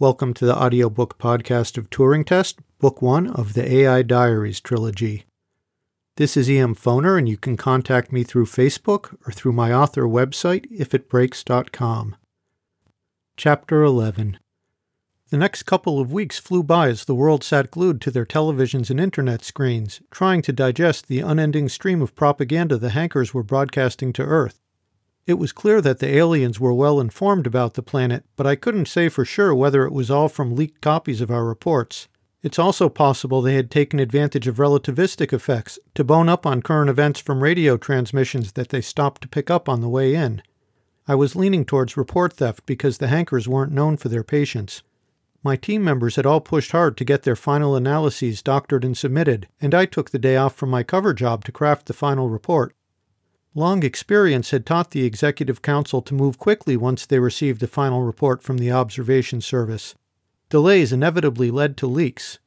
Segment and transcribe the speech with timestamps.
[0.00, 5.24] Welcome to the audiobook podcast of Turing Test, Book 1 of the AI Diaries trilogy.
[6.16, 6.76] This is E.M.
[6.76, 12.14] Foner, and you can contact me through Facebook or through my author website, ifitbreaks.com.
[13.36, 14.38] Chapter 11
[15.30, 18.90] The next couple of weeks flew by as the world sat glued to their televisions
[18.90, 24.12] and internet screens, trying to digest the unending stream of propaganda the hankers were broadcasting
[24.12, 24.60] to Earth.
[25.28, 28.88] It was clear that the aliens were well informed about the planet, but I couldn't
[28.88, 32.08] say for sure whether it was all from leaked copies of our reports.
[32.42, 36.88] It's also possible they had taken advantage of relativistic effects to bone up on current
[36.88, 40.40] events from radio transmissions that they stopped to pick up on the way in.
[41.06, 44.82] I was leaning towards report theft because the hankers weren't known for their patience.
[45.42, 49.46] My team members had all pushed hard to get their final analyses doctored and submitted,
[49.60, 52.74] and I took the day off from my cover job to craft the final report.
[53.58, 58.02] Long experience had taught the Executive Council to move quickly once they received a final
[58.02, 59.96] report from the Observation Service.
[60.48, 62.38] Delays inevitably led to leaks.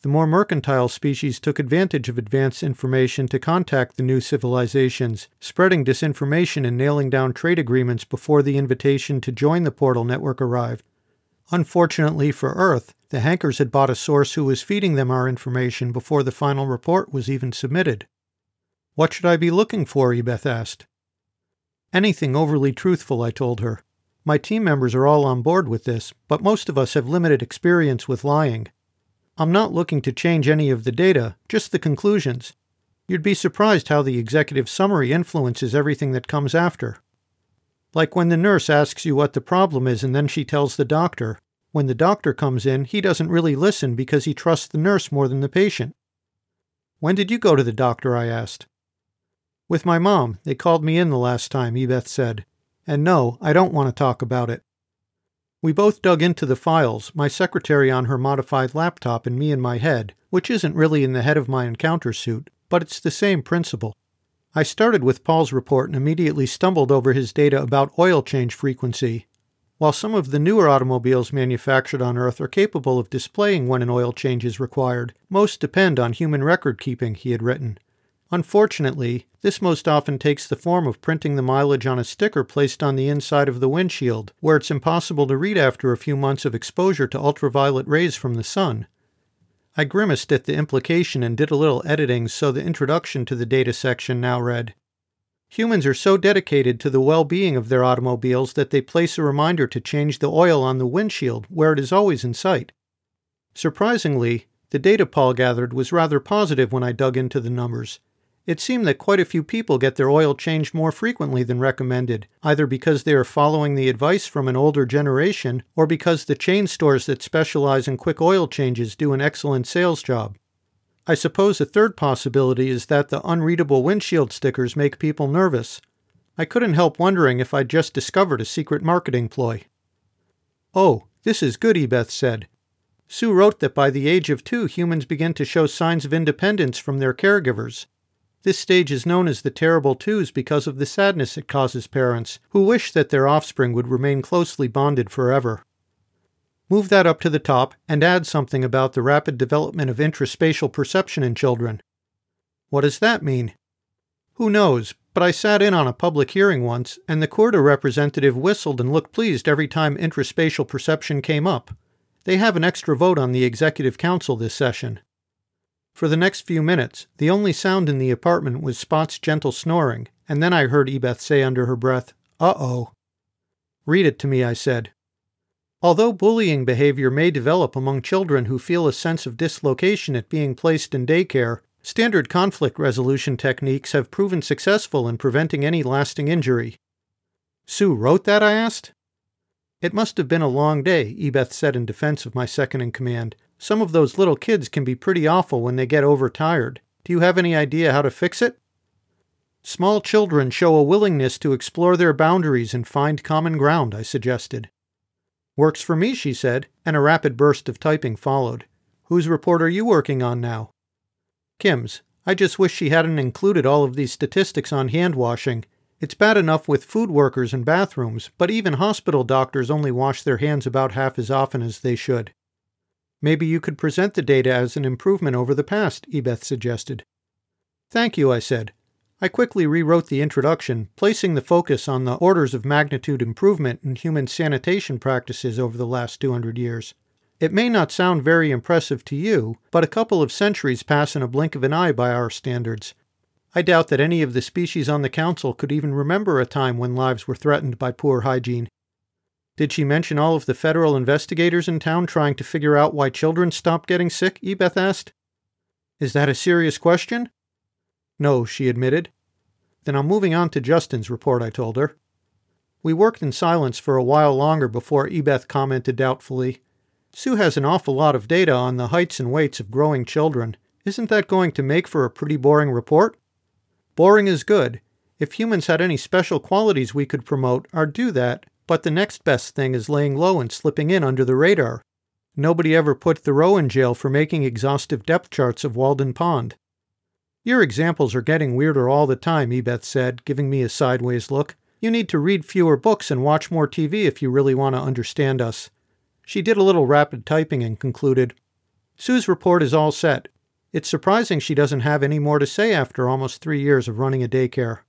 [0.00, 5.84] The more mercantile species took advantage of advance information to contact the new civilizations, spreading
[5.84, 10.82] disinformation and nailing down trade agreements before the invitation to join the portal network arrived.
[11.50, 15.92] Unfortunately for Earth, the hankers had bought a source who was feeding them our information
[15.92, 18.06] before the final report was even submitted.
[18.94, 20.14] What should I be looking for?
[20.14, 20.86] Ebeth asked.
[21.92, 23.80] Anything overly truthful, I told her.
[24.24, 27.42] My team members are all on board with this, but most of us have limited
[27.42, 28.68] experience with lying.
[29.36, 32.52] I'm not looking to change any of the data, just the conclusions.
[33.08, 36.98] You'd be surprised how the executive summary influences everything that comes after.
[37.94, 40.84] Like when the nurse asks you what the problem is and then she tells the
[40.84, 41.38] doctor.
[41.72, 45.26] When the doctor comes in, he doesn't really listen because he trusts the nurse more
[45.26, 45.94] than the patient.
[47.00, 48.16] When did you go to the doctor?
[48.16, 48.66] I asked.
[49.68, 50.38] With my mom.
[50.44, 52.44] They called me in the last time, Ebeth said.
[52.86, 54.62] And no, I don't want to talk about it.
[55.62, 59.62] We both dug into the files, my secretary on her modified laptop and me in
[59.62, 63.10] my head, which isn't really in the head of my encounter suit, but it's the
[63.10, 63.94] same principle.
[64.54, 69.26] I started with Paul's report and immediately stumbled over his data about oil change frequency.
[69.78, 73.88] While some of the newer automobiles manufactured on Earth are capable of displaying when an
[73.88, 77.78] oil change is required, most depend on human record keeping, he had written.
[78.30, 82.82] Unfortunately, this most often takes the form of printing the mileage on a sticker placed
[82.82, 86.44] on the inside of the windshield, where it's impossible to read after a few months
[86.44, 88.86] of exposure to ultraviolet rays from the sun.
[89.76, 93.46] I grimaced at the implication and did a little editing so the introduction to the
[93.46, 94.74] data section now read
[95.50, 99.22] Humans are so dedicated to the well being of their automobiles that they place a
[99.22, 102.72] reminder to change the oil on the windshield where it is always in sight.
[103.54, 108.00] Surprisingly, the data Paul gathered was rather positive when I dug into the numbers.
[108.46, 112.28] It seemed that quite a few people get their oil changed more frequently than recommended,
[112.42, 116.66] either because they are following the advice from an older generation or because the chain
[116.66, 120.36] stores that specialize in quick oil changes do an excellent sales job.
[121.06, 125.80] I suppose a third possibility is that the unreadable windshield stickers make people nervous.
[126.36, 129.62] I couldn't help wondering if I'd just discovered a secret marketing ploy.
[130.74, 132.48] Oh, this is good, Ebeth said.
[133.08, 136.78] Sue wrote that by the age of two, humans begin to show signs of independence
[136.78, 137.86] from their caregivers.
[138.44, 142.38] This stage is known as the terrible twos because of the sadness it causes parents,
[142.50, 145.64] who wish that their offspring would remain closely bonded forever.
[146.68, 150.70] Move that up to the top and add something about the rapid development of intraspatial
[150.70, 151.80] perception in children.
[152.68, 153.54] What does that mean?
[154.34, 158.36] Who knows, but I sat in on a public hearing once, and the Corda representative
[158.36, 161.70] whistled and looked pleased every time intraspatial perception came up.
[162.24, 165.00] They have an extra vote on the Executive Council this session.
[166.04, 170.08] For the next few minutes, the only sound in the apartment was Spot's gentle snoring,
[170.28, 172.92] and then I heard Ebeth say under her breath, Uh oh.
[173.86, 174.92] Read it to me, I said.
[175.80, 180.54] Although bullying behavior may develop among children who feel a sense of dislocation at being
[180.54, 186.76] placed in daycare, standard conflict resolution techniques have proven successful in preventing any lasting injury.
[187.64, 188.42] Sue wrote that?
[188.42, 188.92] I asked.
[189.80, 192.92] It must have been a long day, Ebeth said in defense of my second in
[192.92, 196.80] command, some of those little kids can be pretty awful when they get overtired.
[197.04, 198.58] Do you have any idea how to fix it?
[199.62, 204.68] Small children show a willingness to explore their boundaries and find common ground, I suggested.
[205.56, 208.66] Works for me, she said, and a rapid burst of typing followed.
[209.04, 210.70] Whose report are you working on now?
[211.58, 212.02] Kim's.
[212.26, 215.64] I just wish she hadn't included all of these statistics on hand washing.
[216.00, 220.38] It's bad enough with food workers and bathrooms, but even hospital doctors only wash their
[220.38, 222.32] hands about half as often as they should.
[223.24, 227.06] Maybe you could present the data as an improvement over the past, Ebeth suggested.
[227.90, 228.74] Thank you, I said.
[229.18, 233.96] I quickly rewrote the introduction, placing the focus on the orders of magnitude improvement in
[233.96, 236.92] human sanitation practices over the last 200 years.
[237.40, 241.22] It may not sound very impressive to you, but a couple of centuries pass in
[241.22, 242.92] a blink of an eye by our standards.
[243.54, 246.76] I doubt that any of the species on the council could even remember a time
[246.76, 248.68] when lives were threatened by poor hygiene.
[249.56, 253.10] Did she mention all of the federal investigators in town trying to figure out why
[253.10, 254.40] children stopped getting sick?
[254.42, 255.12] Ebeth asked.
[256.00, 257.30] Is that a serious question?
[258.18, 259.10] No, she admitted.
[259.84, 261.96] Then I'm moving on to Justin's report, I told her.
[262.82, 266.60] We worked in silence for a while longer before Ebeth commented doubtfully.
[267.12, 270.56] Sue has an awful lot of data on the heights and weights of growing children.
[270.84, 273.16] Isn't that going to make for a pretty boring report?
[273.94, 274.80] Boring is good.
[275.20, 279.24] If humans had any special qualities we could promote, I'd do that, but the next
[279.24, 281.82] best thing is laying low and slipping in under the radar.
[282.36, 286.56] Nobody ever put Thoreau in jail for making exhaustive depth charts of Walden Pond.
[287.44, 291.56] Your examples are getting weirder all the time, Ebeth said, giving me a sideways look.
[291.80, 294.80] You need to read fewer books and watch more TV if you really want to
[294.80, 295.70] understand us.
[296.24, 298.34] She did a little rapid typing and concluded
[298.96, 300.28] Sue's report is all set.
[300.72, 304.22] It's surprising she doesn't have any more to say after almost three years of running
[304.22, 304.80] a daycare.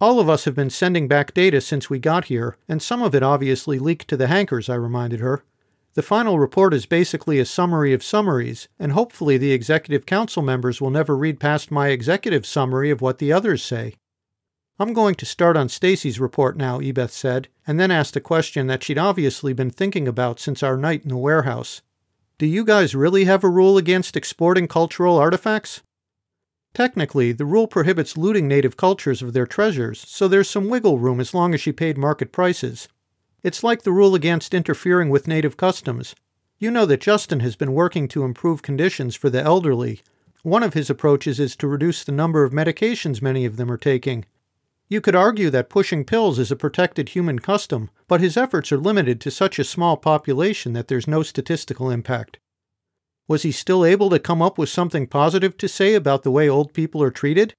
[0.00, 3.14] All of us have been sending back data since we got here, and some of
[3.14, 5.44] it obviously leaked to the hankers, I reminded her.
[5.94, 10.80] The final report is basically a summary of summaries, and hopefully the Executive Council members
[10.80, 13.94] will never read past my executive summary of what the others say.
[14.76, 18.66] I'm going to start on Stacy's report now, Ebeth said, and then asked a question
[18.66, 21.80] that she'd obviously been thinking about since our night in the warehouse.
[22.38, 25.82] Do you guys really have a rule against exporting cultural artifacts?
[26.74, 31.20] Technically, the rule prohibits looting native cultures of their treasures, so there's some wiggle room
[31.20, 32.88] as long as she paid market prices.
[33.44, 36.16] It's like the rule against interfering with native customs.
[36.58, 40.02] You know that Justin has been working to improve conditions for the elderly.
[40.42, 43.78] One of his approaches is to reduce the number of medications many of them are
[43.78, 44.24] taking.
[44.88, 48.78] You could argue that pushing pills is a protected human custom, but his efforts are
[48.78, 52.38] limited to such a small population that there's no statistical impact.
[53.26, 56.48] Was he still able to come up with something positive to say about the way
[56.48, 57.54] old people are treated?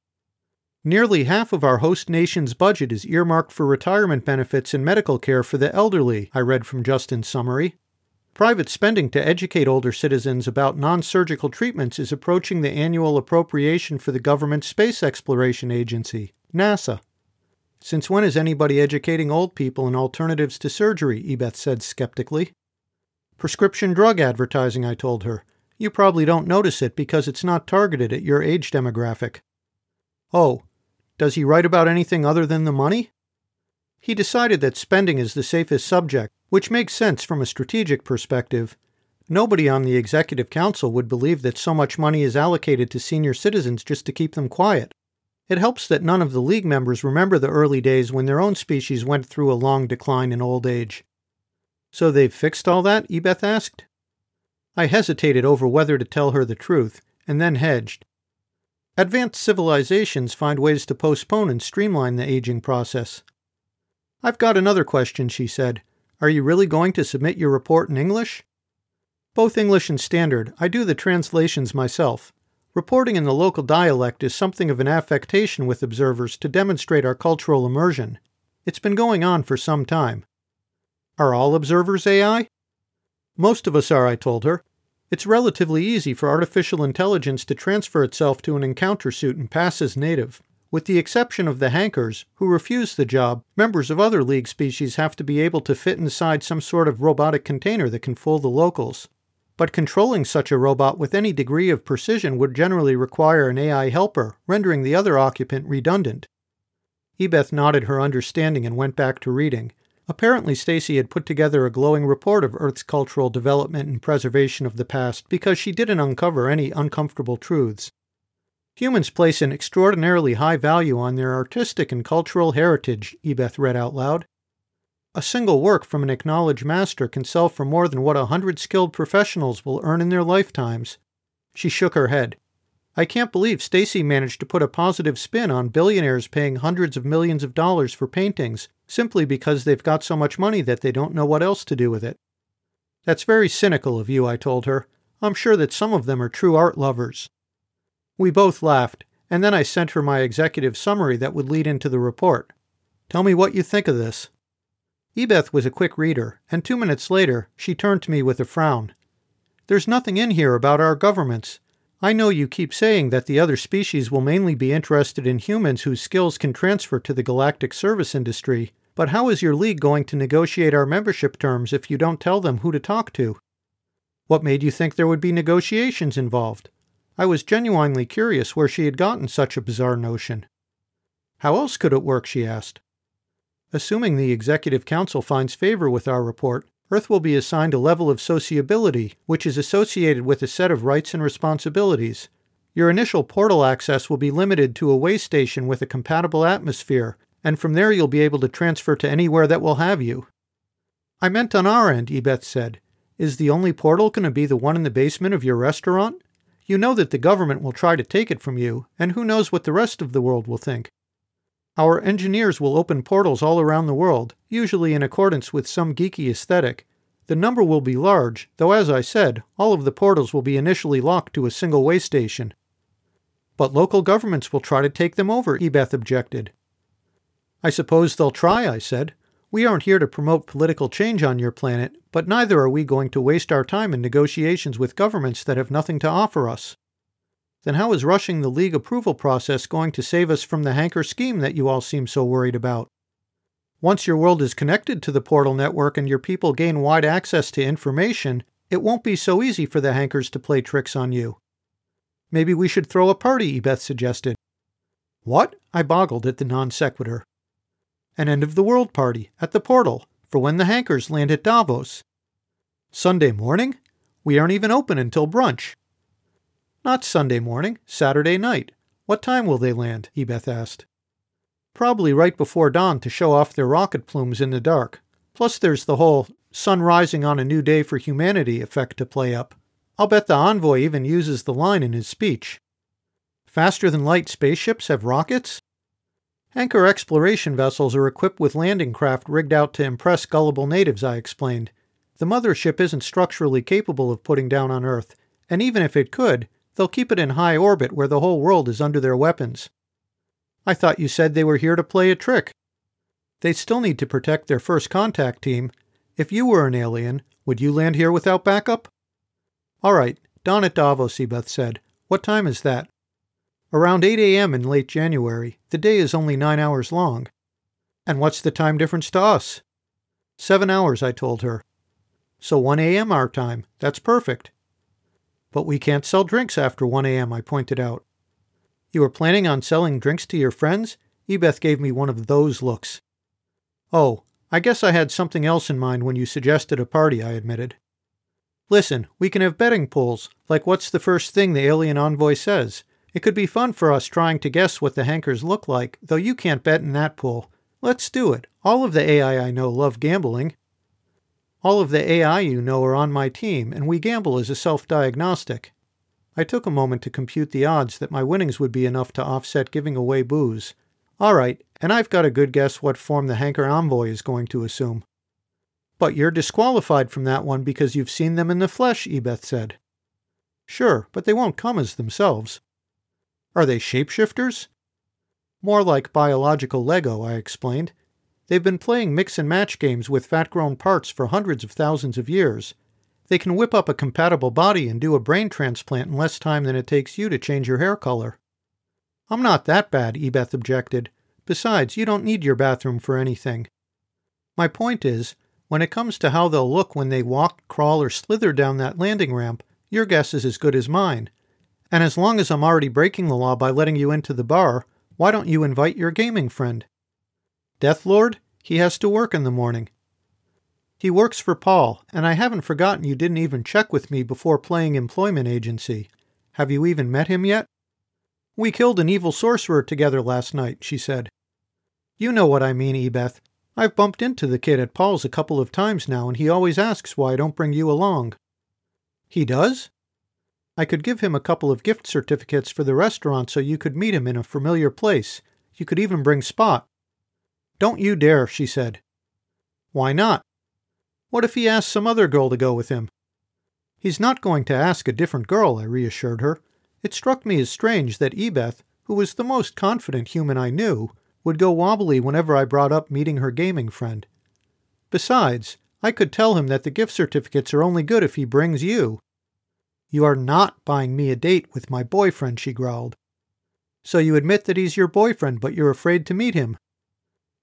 [0.84, 5.42] Nearly half of our host nation's budget is earmarked for retirement benefits and medical care
[5.42, 7.76] for the elderly, I read from Justin's summary.
[8.36, 13.98] Private spending to educate older citizens about non surgical treatments is approaching the annual appropriation
[13.98, 17.00] for the government space exploration agency, NASA.
[17.80, 21.24] Since when is anybody educating old people in alternatives to surgery?
[21.24, 22.52] Ebeth said skeptically.
[23.38, 25.44] Prescription drug advertising, I told her.
[25.78, 29.42] You probably don't notice it because it's not targeted at your age demographic.
[30.34, 30.64] Oh,
[31.18, 33.12] does he write about anything other than the money?
[34.00, 38.78] He decided that spending is the safest subject, which makes sense from a strategic perspective.
[39.28, 43.34] Nobody on the Executive Council would believe that so much money is allocated to senior
[43.34, 44.94] citizens just to keep them quiet.
[45.50, 48.56] It helps that none of the League members remember the early days when their own
[48.56, 51.04] species went through a long decline in old age.
[51.92, 53.08] So they've fixed all that?
[53.10, 53.85] Ebeth asked.
[54.78, 58.06] I hesitated over whether to tell her the truth, and then hedged.
[58.98, 63.24] Advanced civilizations find ways to postpone and streamline the aging process.
[64.24, 65.82] I've got another question, she said.
[66.22, 68.44] Are you really going to submit your report in English?
[69.34, 70.54] Both English and Standard.
[70.60, 72.32] I do the translations myself.
[72.74, 77.16] Reporting in the local dialect is something of an affectation with observers to demonstrate our
[77.16, 78.18] cultural immersion.
[78.66, 80.26] It's been going on for some time.
[81.18, 82.48] Are all observers AI?
[83.38, 84.64] Most of us are, I told her.
[85.12, 89.82] It's relatively easy for artificial intelligence to transfer itself to an encounter suit and pass
[89.82, 90.42] as native.
[90.72, 94.96] With the exception of the hankers, who refuse the job, members of other League species
[94.96, 98.40] have to be able to fit inside some sort of robotic container that can fool
[98.40, 99.08] the locals
[99.58, 103.90] but controlling such a robot with any degree of precision would generally require an AI
[103.90, 106.28] helper, rendering the other occupant redundant.
[107.20, 109.72] Ebeth nodded her understanding and went back to reading.
[110.08, 114.78] Apparently, Stacy had put together a glowing report of Earth's cultural development and preservation of
[114.78, 117.92] the past because she didn't uncover any uncomfortable truths.
[118.76, 123.96] Humans place an extraordinarily high value on their artistic and cultural heritage, Ebeth read out
[123.96, 124.28] loud.
[125.16, 128.60] A single work from an acknowledged master can sell for more than what a hundred
[128.60, 130.98] skilled professionals will earn in their lifetimes.
[131.56, 132.36] She shook her head.
[132.98, 137.04] I can't believe Stacy managed to put a positive spin on billionaires paying hundreds of
[137.04, 141.14] millions of dollars for paintings simply because they've got so much money that they don't
[141.14, 142.16] know what else to do with it.
[143.04, 144.88] That's very cynical of you, I told her.
[145.22, 147.30] I'm sure that some of them are true art lovers.
[148.18, 151.90] We both laughed, and then I sent her my executive summary that would lead into
[151.90, 152.54] the report.
[153.10, 154.30] Tell me what you think of this.
[155.18, 158.46] Ebeth was a quick reader, and two minutes later she turned to me with a
[158.46, 158.94] frown.
[159.68, 161.60] There's nothing in here about our governments.
[162.02, 165.84] I know you keep saying that the other species will mainly be interested in humans
[165.84, 170.04] whose skills can transfer to the galactic service industry, but how is your league going
[170.06, 173.38] to negotiate our membership terms if you don't tell them who to talk to?
[174.28, 176.70] What made you think there would be negotiations involved?
[177.18, 180.46] I was genuinely curious where she had gotten such a bizarre notion.
[181.40, 182.26] How else could it work?
[182.26, 182.82] she asked.
[183.72, 188.10] Assuming the Executive Council finds favor with our report, Earth will be assigned a level
[188.10, 192.30] of sociability, which is associated with a set of rights and responsibilities.
[192.76, 197.18] Your initial portal access will be limited to a way station with a compatible atmosphere,
[197.44, 200.28] and from there you'll be able to transfer to anywhere that will have you.
[201.22, 202.80] I meant on our end, Ebeth said.
[203.18, 206.22] Is the only portal going to be the one in the basement of your restaurant?
[206.66, 209.52] You know that the government will try to take it from you, and who knows
[209.52, 210.90] what the rest of the world will think.
[211.78, 216.30] Our engineers will open portals all around the world, usually in accordance with some geeky
[216.30, 216.88] aesthetic.
[217.28, 220.56] The number will be large, though as I said, all of the portals will be
[220.56, 222.54] initially locked to a single way station.
[223.58, 226.52] But local governments will try to take them over, Ebeth objected.
[227.62, 229.14] I suppose they'll try, I said.
[229.52, 233.10] We aren't here to promote political change on your planet, but neither are we going
[233.10, 236.78] to waste our time in negotiations with governments that have nothing to offer us
[237.66, 241.04] then how is rushing the league approval process going to save us from the hanker
[241.04, 242.88] scheme that you all seem so worried about?
[243.82, 247.52] Once your world is connected to the portal network and your people gain wide access
[247.52, 251.38] to information, it won't be so easy for the hankers to play tricks on you.
[252.32, 254.36] Maybe we should throw a party, Ebeth suggested.
[255.24, 255.56] What?
[255.74, 257.24] I boggled at the non sequitur.
[258.18, 261.44] An end of the world party at the portal for when the hankers land at
[261.44, 262.04] Davos.
[262.92, 263.76] Sunday morning?
[264.24, 265.74] We aren't even open until brunch.
[266.86, 268.72] Not Sunday morning, Saturday night.
[269.08, 270.10] What time will they land?
[270.16, 270.86] Ebeth asked.
[271.74, 275.02] Probably right before dawn to show off their rocket plumes in the dark.
[275.34, 279.34] Plus, there's the whole sun rising on a new day for humanity effect to play
[279.34, 279.56] up.
[279.98, 282.62] I'll bet the envoy even uses the line in his speech.
[283.48, 285.64] Faster than light spaceships have rockets?
[286.52, 291.16] Hanker exploration vessels are equipped with landing craft rigged out to impress gullible natives, I
[291.16, 291.72] explained.
[292.20, 295.16] The mothership isn't structurally capable of putting down on Earth,
[295.50, 298.68] and even if it could, They'll keep it in high orbit where the whole world
[298.70, 299.70] is under their weapons.
[300.66, 302.52] I thought you said they were here to play a trick.
[303.42, 305.72] They still need to protect their first contact team.
[306.18, 308.88] If you were an alien, would you land here without backup?
[309.84, 311.80] All right, dawn at Davos, Ebeth said.
[312.08, 312.90] What time is that?
[313.72, 314.54] Around 8 a.m.
[314.54, 315.60] in late January.
[315.70, 317.28] The day is only nine hours long.
[318.08, 319.62] And what's the time difference to us?
[320.38, 321.64] Seven hours, I told her.
[322.40, 323.12] So 1 a.m.
[323.12, 323.66] our time.
[323.80, 324.52] That's perfect.
[325.56, 328.04] But we can't sell drinks after 1 a.m., I pointed out.
[328.92, 330.98] You were planning on selling drinks to your friends?
[331.30, 333.00] Ebeth gave me one of those looks.
[333.94, 337.32] Oh, I guess I had something else in mind when you suggested a party, I
[337.32, 337.78] admitted.
[338.70, 342.84] Listen, we can have betting pools, like what's the first thing the alien envoy says.
[343.14, 346.18] It could be fun for us trying to guess what the hankers look like, though
[346.18, 347.50] you can't bet in that pool.
[347.82, 348.48] Let's do it.
[348.66, 350.58] All of the AI I know love gambling.
[351.66, 354.56] All of the AI you know are on my team, and we gamble as a
[354.56, 355.74] self diagnostic.
[356.38, 359.24] I took a moment to compute the odds that my winnings would be enough to
[359.24, 360.76] offset giving away booze.
[361.20, 364.46] All right, and I've got a good guess what form the Hanker Envoy is going
[364.50, 365.06] to assume.
[365.98, 369.80] But you're disqualified from that one because you've seen them in the flesh, Ebeth said.
[370.68, 372.62] Sure, but they won't come as themselves.
[373.56, 374.68] Are they shapeshifters?
[375.64, 377.92] More like biological Lego, I explained.
[378.48, 382.18] They've been playing mix and match games with fat grown parts for hundreds of thousands
[382.18, 382.76] of years.
[383.28, 386.64] They can whip up a compatible body and do a brain transplant in less time
[386.64, 388.38] than it takes you to change your hair color.
[389.30, 391.10] I'm not that bad, Ebeth objected.
[391.48, 393.68] Besides, you don't need your bathroom for anything.
[394.56, 395.36] My point is,
[395.68, 399.00] when it comes to how they'll look when they walk, crawl, or slither down that
[399.00, 401.30] landing ramp, your guess is as good as mine.
[401.92, 404.86] And as long as I'm already breaking the law by letting you into the bar,
[405.18, 406.86] why don't you invite your gaming friend?
[407.80, 409.90] Death Lord, he has to work in the morning.
[410.98, 414.58] He works for Paul, and I haven't forgotten you didn't even check with me before
[414.58, 416.10] playing employment agency.
[416.54, 417.66] Have you even met him yet?
[418.56, 421.30] We killed an evil sorcerer together last night, she said.
[422.18, 423.42] You know what I mean, Ebeth.
[423.76, 426.78] I've bumped into the kid at Paul's a couple of times now, and he always
[426.78, 428.36] asks why I don't bring you along.
[429.28, 429.90] He does?
[430.78, 433.98] I could give him a couple of gift certificates for the restaurant so you could
[433.98, 435.42] meet him in a familiar place.
[435.76, 436.88] You could even bring Spot.
[437.80, 439.02] Don't you dare, she said.
[439.92, 440.42] Why not?
[441.30, 443.10] What if he asks some other girl to go with him?
[444.00, 446.62] He's not going to ask a different girl, I reassured her.
[447.04, 451.12] It struck me as strange that Ebeth, who was the most confident human I knew,
[451.44, 454.26] would go wobbly whenever I brought up meeting her gaming friend.
[455.12, 458.84] Besides, I could tell him that the gift certificates are only good if he brings
[458.84, 459.20] you.
[460.10, 463.16] You are not buying me a date with my boyfriend, she growled.
[464.04, 466.78] So you admit that he's your boyfriend, but you're afraid to meet him.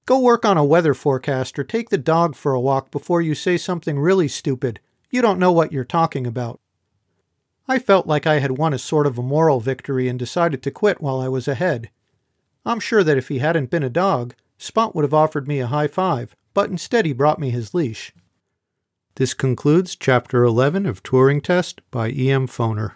[0.04, 3.34] Go work on a weather forecast or take the dog for a walk before you
[3.34, 4.80] say something really stupid.
[5.10, 6.60] You don't know what you're talking about.
[7.68, 10.70] I felt like I had won a sort of a moral victory and decided to
[10.70, 11.90] quit while I was ahead.
[12.66, 15.66] I'm sure that if he hadn't been a dog, Spot would have offered me a
[15.66, 18.12] high five, but instead he brought me his leash.
[19.16, 22.46] This concludes Chapter 11 of Turing Test by E.M.
[22.46, 22.92] Foner.